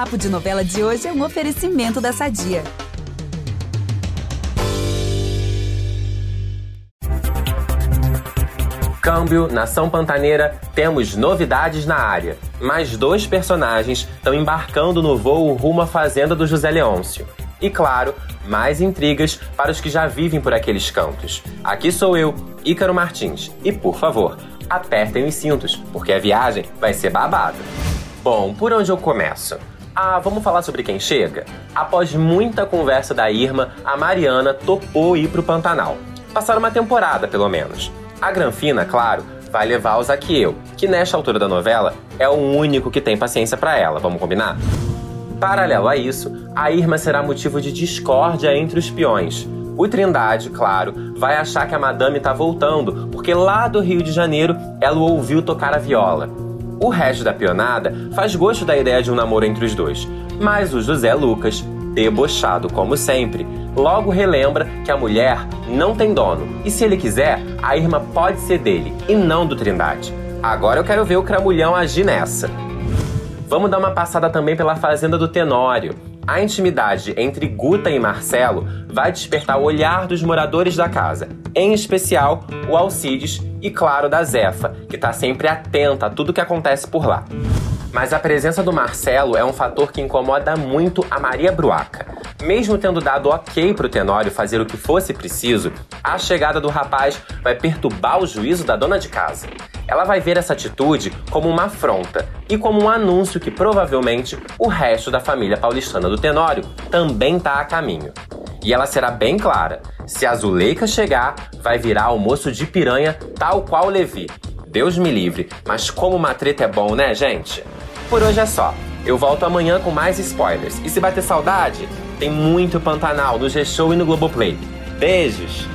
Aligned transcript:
Papo 0.00 0.16
de 0.16 0.30
Novela 0.30 0.64
de 0.64 0.82
hoje 0.82 1.06
é 1.06 1.12
um 1.12 1.22
oferecimento 1.22 2.00
da 2.00 2.10
Sadia. 2.10 2.64
Câmbio, 9.02 9.46
Nação 9.48 9.90
Pantaneira, 9.90 10.58
temos 10.74 11.14
novidades 11.14 11.84
na 11.84 11.96
área. 11.96 12.38
Mais 12.58 12.96
dois 12.96 13.26
personagens 13.26 14.08
estão 14.16 14.32
embarcando 14.32 15.02
no 15.02 15.18
voo 15.18 15.52
rumo 15.52 15.82
à 15.82 15.86
fazenda 15.86 16.34
do 16.34 16.46
José 16.46 16.70
Leôncio. 16.70 17.28
E 17.60 17.68
claro, 17.68 18.14
mais 18.46 18.80
intrigas 18.80 19.38
para 19.54 19.70
os 19.70 19.82
que 19.82 19.90
já 19.90 20.06
vivem 20.06 20.40
por 20.40 20.54
aqueles 20.54 20.90
cantos. 20.90 21.42
Aqui 21.62 21.92
sou 21.92 22.16
eu, 22.16 22.34
Ícaro 22.64 22.94
Martins, 22.94 23.50
e 23.62 23.70
por 23.70 23.98
favor, 23.98 24.38
apertem 24.70 25.26
os 25.26 25.34
cintos, 25.34 25.76
porque 25.92 26.14
a 26.14 26.18
viagem 26.18 26.64
vai 26.80 26.94
ser 26.94 27.10
babada. 27.10 27.58
Bom, 28.22 28.54
por 28.54 28.72
onde 28.72 28.90
eu 28.90 28.96
começo? 28.96 29.58
Ah, 30.02 30.18
vamos 30.18 30.42
falar 30.42 30.62
sobre 30.62 30.82
quem 30.82 30.98
chega? 30.98 31.44
Após 31.74 32.14
muita 32.14 32.64
conversa 32.64 33.12
da 33.12 33.30
Irma, 33.30 33.68
a 33.84 33.98
Mariana 33.98 34.54
topou 34.54 35.14
ir 35.14 35.28
pro 35.28 35.42
Pantanal. 35.42 35.98
Passar 36.32 36.56
uma 36.56 36.70
temporada, 36.70 37.28
pelo 37.28 37.46
menos. 37.50 37.92
A 38.18 38.32
Granfina, 38.32 38.86
claro, 38.86 39.22
vai 39.52 39.66
levar 39.66 39.98
o 39.98 40.02
Zaqueu, 40.02 40.54
que 40.74 40.88
nesta 40.88 41.18
altura 41.18 41.38
da 41.38 41.46
novela 41.46 41.92
é 42.18 42.26
o 42.26 42.32
único 42.32 42.90
que 42.90 42.98
tem 42.98 43.14
paciência 43.14 43.58
para 43.58 43.76
ela, 43.76 44.00
vamos 44.00 44.18
combinar? 44.18 44.56
Paralelo 45.38 45.86
a 45.86 45.96
isso, 45.96 46.48
a 46.56 46.70
Irma 46.70 46.96
será 46.96 47.22
motivo 47.22 47.60
de 47.60 47.70
discórdia 47.70 48.56
entre 48.56 48.78
os 48.78 48.88
peões. 48.88 49.46
O 49.76 49.86
Trindade, 49.86 50.48
claro, 50.48 51.12
vai 51.18 51.36
achar 51.36 51.68
que 51.68 51.74
a 51.74 51.78
madame 51.78 52.20
tá 52.20 52.32
voltando, 52.32 53.08
porque 53.12 53.34
lá 53.34 53.68
do 53.68 53.80
Rio 53.80 54.02
de 54.02 54.12
Janeiro 54.12 54.56
ela 54.80 54.96
o 54.96 55.02
ouviu 55.02 55.42
tocar 55.42 55.74
a 55.74 55.78
viola. 55.78 56.39
O 56.80 56.88
resto 56.88 57.22
da 57.22 57.34
peonada 57.34 57.94
faz 58.14 58.34
gosto 58.34 58.64
da 58.64 58.74
ideia 58.74 59.02
de 59.02 59.12
um 59.12 59.14
namoro 59.14 59.44
entre 59.44 59.66
os 59.66 59.74
dois, 59.74 60.08
mas 60.40 60.72
o 60.72 60.80
José 60.80 61.12
Lucas, 61.12 61.62
debochado 61.92 62.72
como 62.72 62.96
sempre, 62.96 63.46
logo 63.76 64.10
relembra 64.10 64.66
que 64.82 64.90
a 64.90 64.96
mulher 64.96 65.46
não 65.68 65.94
tem 65.94 66.14
dono 66.14 66.48
e 66.64 66.70
se 66.70 66.82
ele 66.82 66.96
quiser, 66.96 67.38
a 67.62 67.76
Irma 67.76 68.00
pode 68.00 68.40
ser 68.40 68.58
dele 68.58 68.94
e 69.06 69.14
não 69.14 69.46
do 69.46 69.54
Trindade. 69.54 70.10
Agora 70.42 70.80
eu 70.80 70.84
quero 70.84 71.04
ver 71.04 71.16
o 71.16 71.22
Cramulhão 71.22 71.74
agir 71.74 72.02
nessa. 72.02 72.50
Vamos 73.46 73.70
dar 73.70 73.78
uma 73.78 73.90
passada 73.90 74.30
também 74.30 74.56
pela 74.56 74.74
fazenda 74.74 75.18
do 75.18 75.28
Tenório. 75.28 75.94
A 76.26 76.40
intimidade 76.40 77.12
entre 77.14 77.46
Guta 77.46 77.90
e 77.90 77.98
Marcelo 77.98 78.66
vai 78.88 79.12
despertar 79.12 79.58
o 79.58 79.64
olhar 79.64 80.06
dos 80.06 80.22
moradores 80.22 80.76
da 80.76 80.88
casa, 80.88 81.28
em 81.54 81.74
especial 81.74 82.44
o 82.70 82.76
Alcides 82.76 83.42
e, 83.60 83.70
claro, 83.70 84.08
da 84.08 84.22
Zefa, 84.22 84.74
que 84.90 84.96
está 84.96 85.12
sempre 85.12 85.48
atenta 85.48 86.06
a 86.06 86.10
tudo 86.10 86.32
que 86.32 86.40
acontece 86.40 86.86
por 86.86 87.06
lá. 87.06 87.24
Mas 87.92 88.12
a 88.12 88.18
presença 88.18 88.62
do 88.62 88.72
Marcelo 88.72 89.36
é 89.36 89.44
um 89.44 89.52
fator 89.52 89.90
que 89.90 90.00
incomoda 90.00 90.56
muito 90.56 91.04
a 91.10 91.18
Maria 91.18 91.50
Bruaca. 91.50 92.06
Mesmo 92.42 92.78
tendo 92.78 93.00
dado 93.00 93.28
ok 93.28 93.74
pro 93.74 93.88
Tenório 93.88 94.30
fazer 94.30 94.60
o 94.60 94.66
que 94.66 94.76
fosse 94.76 95.12
preciso, 95.12 95.72
a 96.02 96.16
chegada 96.16 96.60
do 96.60 96.68
rapaz 96.68 97.20
vai 97.42 97.54
perturbar 97.54 98.18
o 98.18 98.26
juízo 98.26 98.64
da 98.64 98.76
dona 98.76 98.98
de 98.98 99.08
casa. 99.08 99.46
Ela 99.88 100.04
vai 100.04 100.20
ver 100.20 100.36
essa 100.36 100.52
atitude 100.52 101.10
como 101.30 101.48
uma 101.48 101.64
afronta 101.64 102.28
e 102.48 102.56
como 102.56 102.82
um 102.82 102.88
anúncio 102.88 103.40
que 103.40 103.50
provavelmente 103.50 104.38
o 104.58 104.68
resto 104.68 105.10
da 105.10 105.18
família 105.18 105.56
paulistana 105.56 106.08
do 106.08 106.16
Tenório 106.16 106.64
também 106.90 107.36
está 107.36 107.54
a 107.54 107.64
caminho. 107.64 108.12
E 108.62 108.72
ela 108.72 108.86
será 108.86 109.10
bem 109.10 109.36
clara: 109.36 109.80
se 110.06 110.24
a 110.24 110.34
Zuleika 110.34 110.86
chegar, 110.86 111.34
vai 111.60 111.78
virar 111.78 112.04
almoço 112.04 112.52
de 112.52 112.66
piranha, 112.66 113.18
tal 113.36 113.62
qual 113.62 113.88
Levi. 113.88 114.28
Deus 114.70 114.96
me 114.96 115.10
livre, 115.10 115.48
mas 115.66 115.90
como 115.90 116.14
uma 116.14 116.32
treta 116.32 116.62
é 116.62 116.68
bom, 116.68 116.94
né, 116.94 117.12
gente? 117.12 117.64
Por 118.08 118.22
hoje 118.22 118.38
é 118.38 118.46
só. 118.46 118.72
Eu 119.04 119.18
volto 119.18 119.44
amanhã 119.44 119.80
com 119.80 119.90
mais 119.90 120.16
spoilers. 120.20 120.80
E 120.84 120.88
se 120.88 121.00
bater 121.00 121.24
saudade, 121.24 121.88
tem 122.20 122.30
muito 122.30 122.78
Pantanal 122.78 123.36
no 123.36 123.48
G-Show 123.48 123.92
e 123.92 123.96
no 123.96 124.06
Globoplay. 124.06 124.56
Beijos! 124.96 125.66